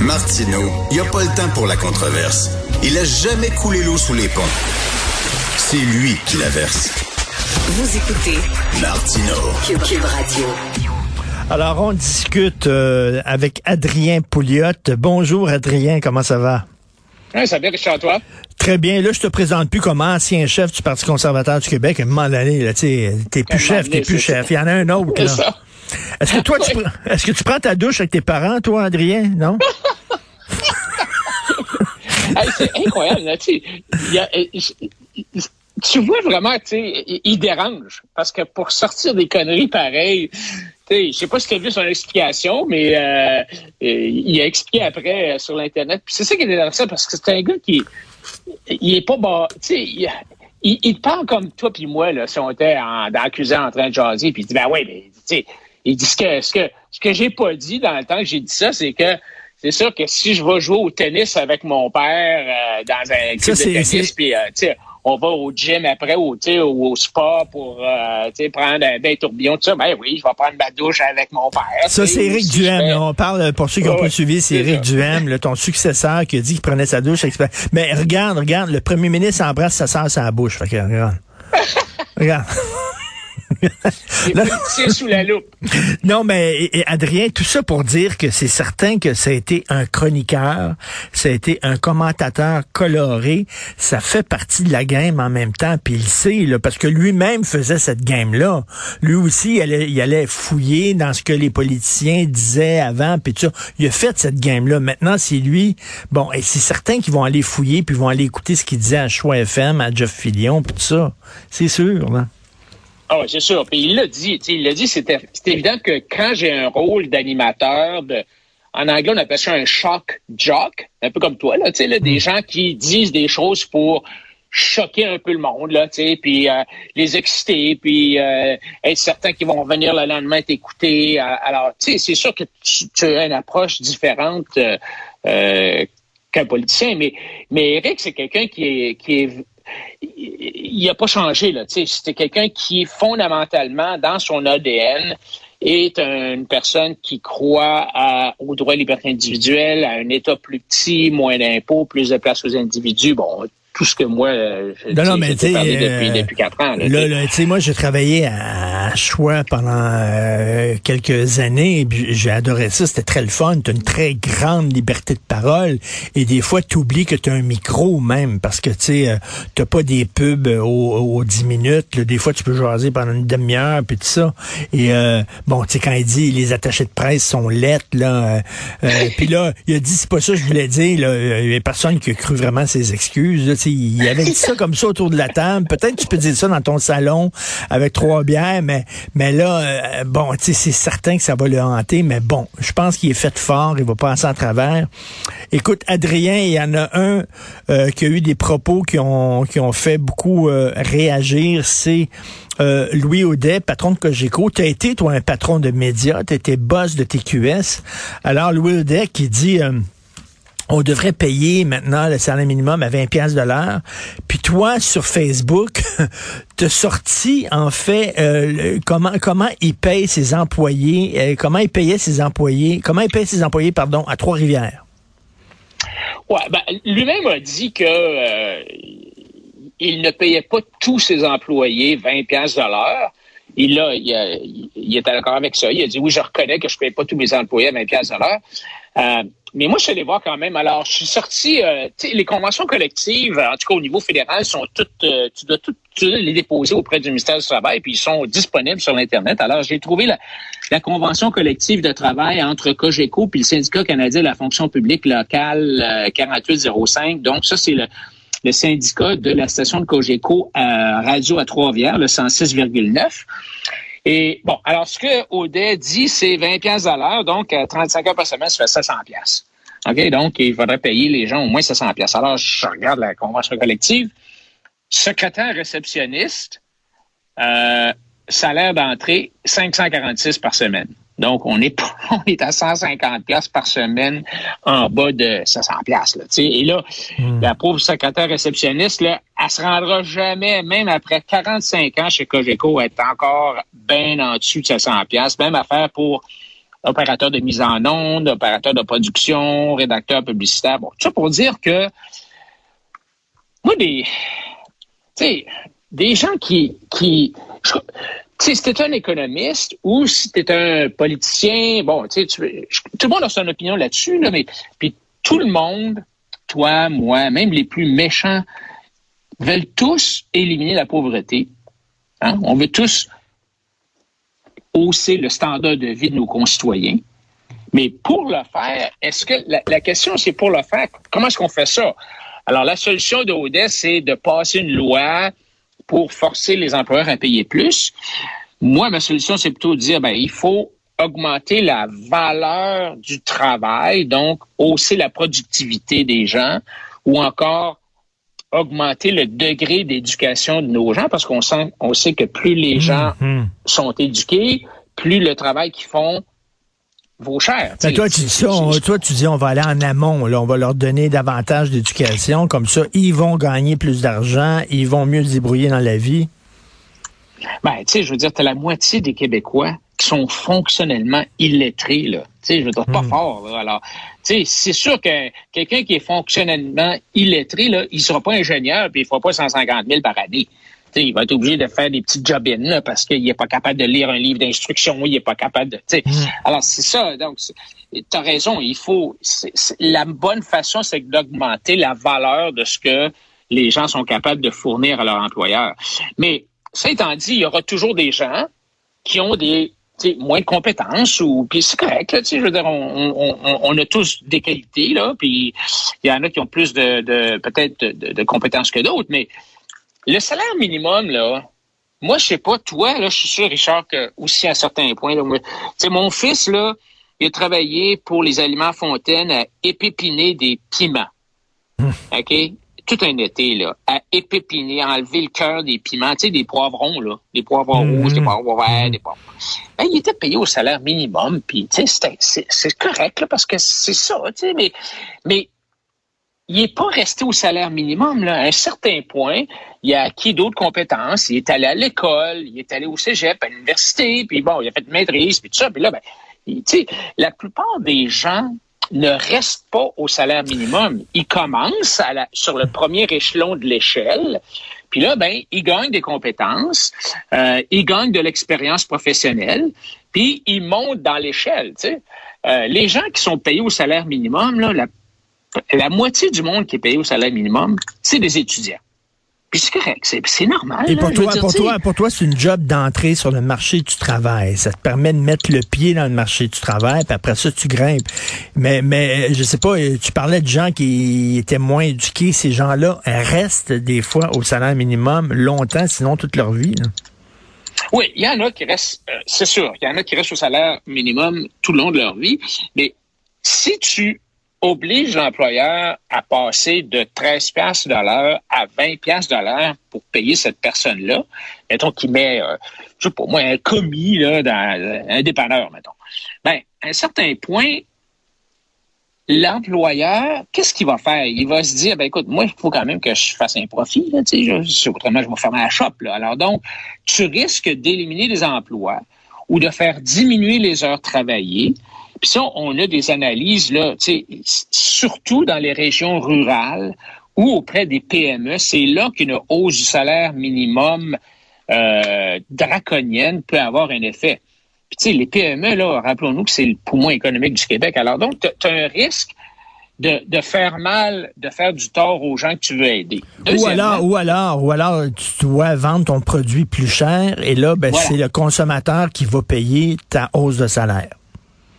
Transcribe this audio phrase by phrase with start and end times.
[0.00, 2.50] Martineau, il n'y a pas le temps pour la controverse.
[2.82, 4.42] Il a jamais coulé l'eau sous les ponts.
[5.56, 6.90] C'est lui qui la verse.
[7.68, 8.38] Vous écoutez
[8.80, 9.52] Martineau.
[9.64, 10.46] Cube, Radio.
[11.50, 14.72] Alors, on discute euh, avec Adrien Pouliot.
[14.98, 16.66] Bonjour, Adrien, comment ça va?
[17.34, 18.18] Ouais, ça va bien, Richard, toi?
[18.58, 19.00] Très bien.
[19.02, 22.00] Là, je te présente plus comme ancien chef du Parti conservateur du Québec.
[22.00, 24.50] À un moment donné, là, tu sais, t'es plus chef, t'es plus chef.
[24.50, 25.54] Il y en a un autre, C'est là.
[26.20, 26.76] Est-ce que toi, tu,
[27.10, 29.30] est-ce que tu prends ta douche avec tes parents, toi, Adrien?
[29.36, 29.58] Non?
[32.34, 33.62] Hey, c'est incroyable, là, tu
[34.14, 35.16] euh,
[35.82, 38.02] Tu vois vraiment, tu sais, il dérange.
[38.14, 40.38] Parce que pour sortir des conneries pareilles, tu
[40.88, 43.42] sais, je sais pas si tu as vu son explication, mais euh, euh,
[43.82, 46.02] il a expliqué après sur l'Internet.
[46.06, 47.82] Puis c'est ça qui est intéressant, parce que c'est un gars qui
[48.68, 49.48] il est pas bas.
[49.54, 50.08] Tu sais, il,
[50.62, 53.70] il, parle comme toi puis moi, là, si on était en, dans la cuisine en
[53.70, 55.46] train de jaser, puis il dit, ben oui, mais, tu sais,
[55.84, 58.24] il dit ce que, ce que, ce que j'ai pas dit dans le temps que
[58.24, 59.16] j'ai dit ça, c'est que
[59.56, 62.44] c'est sûr que si je vais jouer au tennis avec mon père
[62.80, 65.84] euh, dans un club de c'est- tennis, puis, euh, tu sais, on va au gym
[65.84, 69.74] après, tu sais, au, spa pour euh, tu sais, prendre un bain tourbillon, tout ça,
[69.74, 71.62] ben oui, je vais prendre ma douche avec mon père.
[71.88, 72.80] Ça, c'est Éric si Duhem.
[72.80, 72.94] fais-.
[72.94, 74.80] On parle, pour ceux qui n'ont pas suivi, c'est Éric.
[74.82, 77.24] Duhem, là, ton successeur, qui a dit qu'il prenait sa douche.
[77.72, 80.58] Mais regarde, regarde, le premier ministre embrasse sa sœur sur la bouche.
[80.58, 81.16] Fait que, regarde.
[82.16, 82.44] regarde.
[84.26, 85.44] Les politiciens sous la loupe.
[86.04, 89.64] Non, mais et- Adrien, tout ça pour dire que c'est certain que ça a été
[89.68, 90.74] un chroniqueur,
[91.12, 93.46] ça a été un commentateur coloré,
[93.76, 96.88] ça fait partie de la game en même temps, puis il sait, là, parce que
[96.88, 98.64] lui-même faisait cette game-là.
[99.00, 103.32] Lui aussi, il allait, il allait fouiller dans ce que les politiciens disaient avant, puis
[103.34, 103.52] tout ça.
[103.78, 104.80] Il a fait cette game-là.
[104.80, 105.76] Maintenant, c'est lui.
[106.10, 108.78] Bon, et c'est certain qu'ils vont aller fouiller, puis ils vont aller écouter ce qu'il
[108.78, 111.12] disait à Choix FM, à Jeff Fillion, puis tout ça.
[111.50, 112.26] C'est sûr, là.
[113.14, 113.66] Ah oui, c'est sûr.
[113.66, 114.40] Puis il l'a dit.
[114.48, 118.24] Il l'a dit, c'était c'est évident que quand j'ai un rôle d'animateur, de,
[118.72, 121.88] en anglais, on appelle ça un shock jock, un peu comme toi, là, tu sais,
[121.88, 124.02] là, des gens qui disent des choses pour
[124.48, 126.62] choquer un peu le monde, là, tu sais, puis euh,
[126.96, 131.20] les exciter, puis euh, être certain qu'ils vont revenir le lendemain t'écouter.
[131.20, 134.78] Euh, Alors, tu sais, c'est sûr que tu, tu as une approche différente euh,
[135.26, 135.84] euh,
[136.32, 137.12] qu'un politicien, mais,
[137.50, 139.44] mais Eric, c'est quelqu'un qui est, qui est
[140.00, 141.54] il n'a pas changé.
[141.68, 145.16] C'était quelqu'un qui, fondamentalement, dans son ADN,
[145.60, 147.86] est une personne qui croit
[148.38, 152.44] aux droits et libertés individuelles, à un État plus petit, moins d'impôts, plus de place
[152.44, 153.14] aux individus.
[153.14, 153.44] Bon,
[153.74, 156.76] tout ce que moi, euh, je Non, non, mais parlé euh, depuis, depuis quatre ans.
[156.76, 162.12] Là, Là, là, tu sais, moi, j'ai travaillé à Choix pendant euh, quelques années, et
[162.12, 165.78] j'ai adoré ça, c'était très le fun, tu une très grande liberté de parole,
[166.14, 169.08] et des fois, tu oublies que tu as un micro même, parce que, tu sais,
[169.08, 169.16] euh,
[169.54, 172.04] t'as pas des pubs aux, aux 10 minutes, là.
[172.04, 174.34] des fois, tu peux jaser pendant une demi-heure, puis tout ça,
[174.74, 178.42] et euh, bon, tu sais, quand il dit les attachés de presse sont lettres, là,
[179.16, 181.56] puis là, il a dit, c'est pas ça que je voulais dire, là, il y
[181.56, 184.88] a personne qui a cru vraiment ses excuses, là, il avait dit ça comme ça
[184.88, 187.30] autour de la table, peut-être tu peux dire ça dans ton salon
[187.70, 188.84] avec trois bières, mais,
[189.14, 192.96] mais là, euh, bon, c'est certain que ça va le hanter, mais bon, je pense
[192.96, 194.86] qu'il est fait fort, il va passer en travers.
[195.50, 197.24] Écoute, Adrien, il y en a un
[197.70, 202.08] euh, qui a eu des propos qui ont, qui ont fait beaucoup euh, réagir, c'est
[202.60, 204.50] euh, Louis Audet, patron de Cogeco.
[204.50, 207.82] Tu as été, toi, un patron de médias, tu étais boss de TQS.
[208.24, 209.60] Alors, Louis Audet qui dit...
[210.70, 213.82] euh, on devrait payer maintenant le salaire minimum à 20 pièces de.
[214.28, 215.82] Puis toi, sur Facebook,
[216.56, 221.98] t'as sorti, en fait, euh, comment comment il paye ses employés, euh, comment il payait
[221.98, 224.84] ses employés, comment il paye ses employés, pardon, à Trois-Rivières?
[226.28, 228.62] Ouais, ben, lui-même a dit que euh,
[229.80, 233.10] il ne payait pas tous ses employés 20 pièces de.
[233.56, 234.36] Il, a, a-
[234.76, 235.70] il était d'accord avec ça.
[235.70, 237.72] Il a dit oui, je reconnais que je ne paye pas tous mes employés à
[237.72, 238.12] 20 pièces.
[239.52, 240.56] Euh, mais moi, je suis allé voir quand même.
[240.56, 241.62] Alors, je suis sorti.
[241.62, 244.90] Euh, les conventions collectives, en tout cas au niveau fédéral, sont toutes.
[245.04, 248.80] euh, tu dois toutes les déposer auprès du ministère du Travail, puis ils sont disponibles
[248.80, 249.40] sur l'internet.
[249.40, 250.18] Alors, j'ai trouvé la,
[250.70, 255.04] la convention collective de travail entre Cogeco puis le syndicat canadien de la fonction publique
[255.04, 257.20] locale euh, 4805.
[257.20, 257.86] Donc, ça, c'est le,
[258.44, 263.24] le syndicat de la station de Cogeco à Radio à Trois-Rivières, le 106,9.
[264.04, 268.06] Et bon, alors ce que Audet dit, c'est 20 pièces à l'heure, donc à 35
[268.08, 269.46] heures par semaine, ça fait 700 pièces.
[269.86, 272.14] OK, donc il faudrait payer les gens au moins 700 pièces.
[272.14, 274.10] Alors je regarde la convention collective,
[274.88, 276.62] secrétaire réceptionniste,
[277.38, 277.92] euh,
[278.28, 280.88] salaire d'entrée 546 par semaine.
[281.22, 281.80] Donc, on est,
[282.10, 284.24] on est à 150 pièces par semaine
[284.64, 286.16] en bas de 700 pièces.
[286.16, 286.44] Là, tu sais.
[286.44, 286.82] et là,
[287.40, 292.80] la pauvre secrétaire réceptionniste, là, elle se rendra jamais, même après 45 ans chez Cogeco,
[292.80, 295.38] être encore bien en dessous de 700 pièces.
[295.38, 296.22] Même affaire pour
[296.82, 300.80] opérateur de mise en onde, opérateur de production, rédacteur publicitaire.
[300.80, 301.86] Bon, tout ça pour dire que
[303.64, 304.04] moi, des,
[305.92, 307.32] des gens qui, qui
[308.42, 312.66] si c'était un économiste ou si c'était un politicien, bon, tu sais,
[312.98, 314.46] tout le monde a son opinion là-dessus, là, mais
[314.80, 316.04] puis tout le monde,
[316.48, 318.42] toi, moi, même les plus méchants,
[319.38, 321.46] veulent tous éliminer la pauvreté.
[322.20, 322.38] Hein?
[322.42, 323.08] On veut tous
[324.74, 326.98] hausser le standard de vie de nos concitoyens.
[327.72, 331.48] Mais pour le faire, est-ce que la, question, c'est pour le faire, comment est-ce qu'on
[331.48, 331.94] fait ça?
[332.46, 335.30] Alors, la solution de c'est de passer une loi
[335.92, 337.92] pour forcer les employeurs à payer plus.
[338.62, 344.06] Moi, ma solution, c'est plutôt de dire, ben, il faut augmenter la valeur du travail,
[344.06, 346.60] donc hausser la productivité des gens,
[347.04, 347.78] ou encore
[348.52, 352.76] augmenter le degré d'éducation de nos gens, parce qu'on sent, on sait que plus les
[352.76, 353.42] mmh, gens mmh.
[353.66, 354.64] sont éduqués,
[354.96, 356.24] plus le travail qu'ils font
[357.22, 357.76] vaut cher.
[357.78, 358.48] toi, tu dis ça,
[358.84, 362.48] toi, tu dis on va aller en amont, là, on va leur donner davantage d'éducation,
[362.48, 366.28] comme ça, ils vont gagner plus d'argent, ils vont mieux se débrouiller dans la vie.
[367.62, 371.24] Ben, tu sais, je veux dire, tu as la moitié des Québécois qui sont fonctionnellement
[371.38, 372.20] illettrés, là.
[372.20, 373.08] Tu sais, je veux dire, pas hmm.
[373.08, 373.60] fort, là.
[373.60, 373.80] Alors,
[374.24, 378.88] tu sais, c'est sûr que quelqu'un qui est fonctionnellement illettré, là, il sera pas ingénieur
[378.90, 380.48] puis il fera pas 150 000 par année.
[380.96, 383.78] Il va être obligé de faire des petites job là, parce qu'il n'est pas capable
[383.78, 385.76] de lire un livre d'instruction, il n'est pas capable de.
[385.76, 386.26] Hmm.
[386.44, 387.16] Alors, c'est ça.
[387.16, 387.38] Donc,
[387.92, 389.16] tu as raison, il faut.
[389.80, 393.10] la bonne façon, c'est d'augmenter la valeur de ce que
[393.50, 395.74] les gens sont capables de fournir à leur employeur.
[396.18, 398.46] Mais ça étant dit, il y aura toujours des gens
[399.04, 399.72] qui ont des
[400.18, 404.40] moins de compétences ou puis c'est correct là, je veux dire on, a tous des
[404.40, 405.54] qualités là puis
[406.02, 409.28] il y en a qui ont plus de, peut-être de, compétences que d'autres mais
[410.06, 411.48] le salaire minimum là
[412.00, 415.14] moi je sais pas toi là je suis sûr Richard que aussi à certains points
[415.14, 415.22] là
[415.90, 416.74] mon fils là
[417.20, 421.06] il a travaillé pour les aliments Fontaine à épépiner des piments
[421.78, 421.92] hum.
[422.12, 422.34] OK?
[422.84, 426.42] Tout un été, là, à épépiner, à enlever le cœur des piments, tu sais, des
[426.42, 428.02] poivrons, là, des poivrons mm-hmm.
[428.02, 429.20] rouges, des poivrons verts, des poivrons.
[429.78, 433.56] Ben, il était payé au salaire minimum, puis, tu sais, c'est correct, là, parce que
[433.56, 434.72] c'est ça, tu sais, mais,
[435.24, 435.48] mais
[436.52, 438.24] il n'est pas resté au salaire minimum.
[438.24, 438.34] Là.
[438.34, 439.44] À un certain point,
[439.82, 441.30] il a acquis d'autres compétences.
[441.30, 444.68] Il est allé à l'école, il est allé au cégep, à l'université, puis bon, il
[444.68, 445.70] a fait une maîtrise, puis tout ça.
[445.70, 446.00] Puis là, ben,
[446.46, 448.50] tu sais, la plupart des gens
[448.90, 451.02] ne reste pas au salaire minimum.
[451.14, 452.02] Il commence
[452.34, 454.42] sur le premier échelon de l'échelle.
[454.90, 456.92] Puis là, ben, il gagne des compétences,
[457.32, 459.70] euh, il gagne de l'expérience professionnelle,
[460.12, 461.72] puis il monte dans l'échelle.
[462.44, 464.86] Euh, les gens qui sont payés au salaire minimum, là, la
[465.90, 468.78] moitié du monde qui est payé au salaire minimum, c'est des étudiants.
[469.52, 470.90] Puis c'est correct, c'est normal.
[470.90, 473.96] Et pour toi, pour toi, pour toi, c'est une job d'entrée sur le marché du
[473.96, 474.56] travail.
[474.56, 477.52] Ça te permet de mettre le pied dans le marché du travail, puis après ça,
[477.52, 478.08] tu grimpes.
[478.56, 482.32] Mais, mais je sais pas, tu parlais de gens qui étaient moins éduqués.
[482.32, 486.74] Ces gens-là restent des fois au salaire minimum longtemps, sinon toute leur vie.
[487.92, 490.16] Oui, il y en a qui restent, euh, c'est sûr, il y en a qui
[490.16, 492.38] restent au salaire minimum tout le long de leur vie.
[492.74, 492.94] Mais
[493.42, 494.18] si tu
[494.62, 500.02] oblige l'employeur à passer de 13 piastres de l'heure à 20 piastres de l'heure pour
[500.04, 501.24] payer cette personne-là.
[501.68, 502.56] Mettons qu'il met, euh,
[502.98, 505.90] je sais pas moi, un commis là, dans un dépanneur, mettons.
[506.44, 507.78] Ben, à un certain point,
[509.28, 511.24] l'employeur, qu'est-ce qu'il va faire?
[511.26, 513.66] Il va se dire, ben écoute, moi, il faut quand même que je fasse un
[513.66, 515.94] profit, là, sais, autrement, je vais fermer la shop.
[516.00, 516.14] Là.
[516.14, 516.62] Alors donc,
[517.04, 519.00] tu risques d'éliminer des emplois
[519.48, 521.74] ou de faire diminuer les heures travaillées
[522.22, 523.96] puis ça, on a des analyses, là,
[524.70, 526.94] surtout dans les régions rurales
[527.36, 531.16] ou auprès des PME, c'est là qu'une hausse du salaire minimum
[531.68, 534.40] euh, draconienne peut avoir un effet.
[534.88, 537.96] Puis, tu sais, les PME, là, rappelons-nous que c'est le poumon économique du Québec.
[537.96, 539.30] Alors, donc, tu as un risque
[539.98, 543.20] de, de, faire mal, de faire du tort aux gens que tu veux aider.
[543.52, 547.74] Ou alors, ou alors, ou alors, tu dois vendre ton produit plus cher et là,
[547.74, 551.10] ben, c'est le consommateur qui va payer ta hausse de salaire.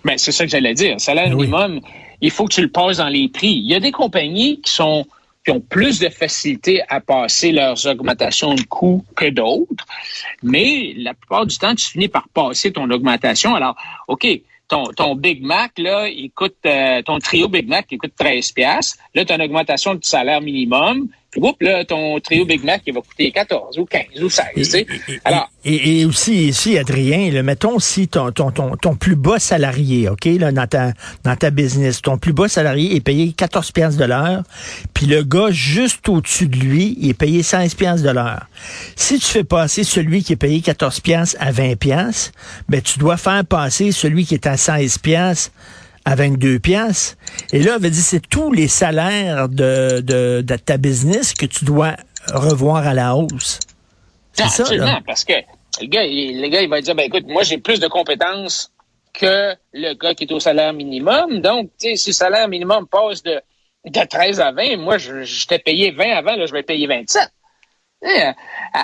[0.04, 1.00] Ben, c'est ça que j'allais dire.
[1.00, 1.82] Salaire ben minimum,
[2.22, 3.52] il faut que tu le passes dans les prix.
[3.52, 5.06] Il y a des compagnies qui sont
[5.46, 9.86] qui ont plus de facilité à passer leurs augmentations de coûts que d'autres,
[10.42, 13.54] mais la plupart du temps, tu finis par passer ton augmentation.
[13.54, 13.76] Alors,
[14.08, 14.26] OK,
[14.70, 18.54] ton, ton Big Mac, là, il coûte, euh, ton trio Big Mac, il coûte 13
[18.54, 18.98] pièces.
[19.14, 22.94] Là, tu as une augmentation du salaire minimum Oups, là, ton trio Big Mac, il
[22.94, 24.46] va coûter 14 ou 15 ou 16.
[24.56, 24.86] tu sais.
[25.26, 29.40] Alors, Et, et aussi, ici, Adrien, là, mettons si ton, ton, ton, ton plus bas
[29.40, 33.72] salarié, OK, là, dans ta, dans ta business, ton plus bas salarié est payé 14
[33.72, 34.44] piastres de l'heure,
[34.94, 38.48] puis le gars juste au-dessus de lui, il est payé 16 piastres de l'heure.
[38.96, 42.32] Si tu fais passer celui qui est payé 14 piastres à 20 piastres,
[42.70, 45.52] ben, tu dois faire passer celui qui est à 16 piastres
[46.06, 47.16] à 22 piastres.
[47.52, 51.66] Et là, veut dire, c'est tous les salaires de, de, de ta business que tu
[51.66, 51.96] dois
[52.34, 53.60] revoir à la hausse.
[54.34, 55.00] C'est ça, là.
[55.06, 55.34] parce que
[55.82, 58.72] le gars, il, le gars, il va dire, ben écoute, moi, j'ai plus de compétences
[59.14, 61.40] que le gars qui est au salaire minimum.
[61.42, 63.42] Donc, tu sais, si le salaire minimum passe de,
[63.86, 64.98] de 13 à 20, moi,
[65.48, 67.30] t'ai payé 20 avant, là, je vais payer 27.
[68.02, 68.32] Tu sais, euh,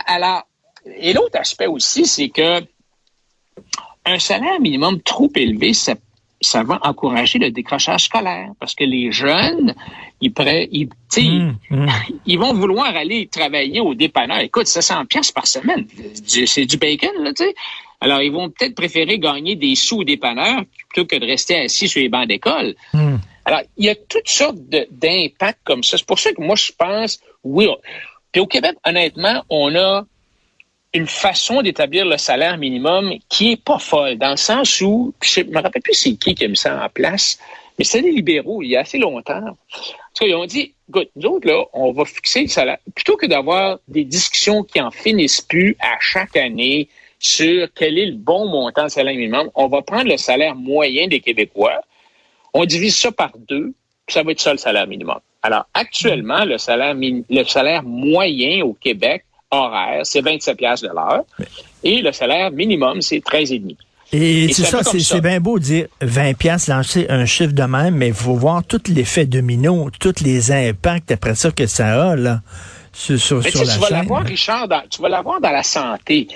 [0.06, 0.44] Alors,
[0.86, 2.62] et l'autre aspect aussi, c'est que
[4.06, 5.96] un salaire minimum trop élevé, ça,
[6.42, 9.76] ça va encourager le décrochage scolaire parce que les jeunes,
[10.22, 10.32] ils,
[10.72, 11.88] ils, Hum, hum.
[12.26, 14.40] ils vont vouloir aller travailler au dépanneur.
[14.40, 15.86] Écoute, 700 pièces par semaine,
[16.26, 17.56] c'est du bacon, là, tu sais.
[18.02, 21.88] Alors, ils vont peut-être préférer gagner des sous au dépanneur plutôt que de rester assis
[21.90, 22.76] sur les bancs d'école.
[22.94, 23.20] Hum.
[23.44, 24.58] Alors, il y a toutes sortes
[24.92, 25.98] d'impacts comme ça.
[25.98, 27.68] C'est pour ça que moi, je pense, oui.
[27.68, 27.78] on-
[28.32, 30.06] Puis au Québec, honnêtement, on a
[30.94, 35.42] une façon d'établir le salaire minimum qui est pas folle, dans le sens où, je
[35.42, 37.38] me rappelle plus c'est qui qui a mis ça en place,
[37.78, 39.42] mais c'est les libéraux, il y a assez longtemps.
[39.72, 42.78] Parce qu'ils ont dit, écoute, nous autres, là, on va fixer le salaire.
[42.96, 48.08] Plutôt que d'avoir des discussions qui en finissent plus à chaque année sur quel est
[48.08, 51.82] le bon montant de salaire minimum, on va prendre le salaire moyen des Québécois,
[52.54, 53.74] on divise ça par deux,
[54.06, 55.20] puis ça va être ça le salaire minimum.
[55.42, 61.24] Alors, actuellement, le salaire, le salaire moyen au Québec, horaire, c'est 27 piastres de l'heure.
[61.84, 63.76] Et le salaire minimum, c'est 13,5.
[64.12, 67.64] Et, Et c'est ça, c'est bien beau de dire 20 pièces lancer un chiffre de
[67.64, 72.10] même, mais il faut voir tout l'effet domino, tous les impacts après ça que ça
[72.10, 72.42] a là
[72.92, 75.40] sur, sur, Mais sur tu sais, la tu vas l'avoir, Richard, dans, tu vas l'avoir
[75.40, 76.28] dans la santé.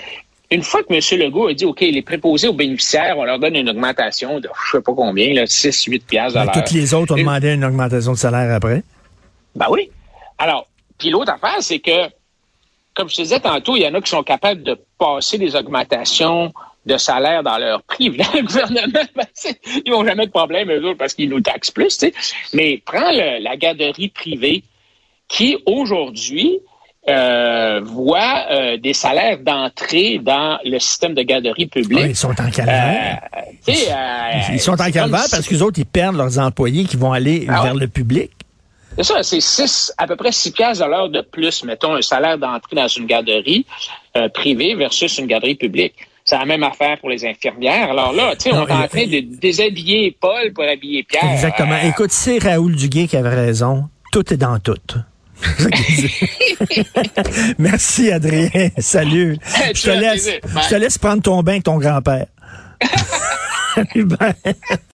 [0.52, 1.20] Une fois que M.
[1.20, 4.76] Legault a dit, OK, les préposés aux bénéficiaires, on leur donne une augmentation de je
[4.76, 7.64] sais pas combien, là, 6, 8 piastres de Ben, toutes les autres ont demandé une
[7.64, 8.84] augmentation de salaire après.
[9.56, 9.90] Ben oui.
[10.38, 10.68] Alors,
[10.98, 12.08] puis l'autre affaire, c'est que,
[12.94, 15.56] comme je te disais tantôt, il y en a qui sont capables de passer des
[15.56, 16.52] augmentations
[16.86, 18.08] de salaire dans leur prix.
[18.34, 19.26] Le gouvernement, ben,
[19.86, 22.14] ils n'ont jamais de problème, eux autres, parce qu'ils nous taxent plus, tu sais.
[22.52, 24.62] Mais prends le- la garderie privée
[25.28, 26.58] qui, aujourd'hui,
[27.08, 31.98] euh, voit euh, des salaires d'entrée dans le système de garderie publique.
[31.98, 33.20] Ouais, ils sont en calvaire.
[33.36, 36.38] Euh, sais, euh, ils sont en calvaire parce si- que les autres, ils perdent leurs
[36.38, 38.30] employés qui vont aller Ah vers le public.
[38.96, 42.02] C'est ça, c'est 6, à peu près 6 piastres de l'heure de plus, mettons, un
[42.02, 43.66] salaire d'entrée dans une garderie
[44.16, 45.94] euh, privée versus une garderie publique.
[46.24, 47.90] C'est la même affaire pour les infirmières.
[47.90, 51.30] Alors là, tu sais, on est en train de déshabiller Paul pour habiller Pierre.
[51.32, 51.74] Exactement.
[51.74, 53.88] Euh, Écoute, c'est Raoul Duguay qui avait raison.
[54.12, 54.76] Tout est dans tout.
[57.58, 58.48] Merci, Adrien.
[58.78, 59.36] Salut.
[59.74, 62.26] Je te, laisse, je te laisse prendre ton bain avec ton grand-père.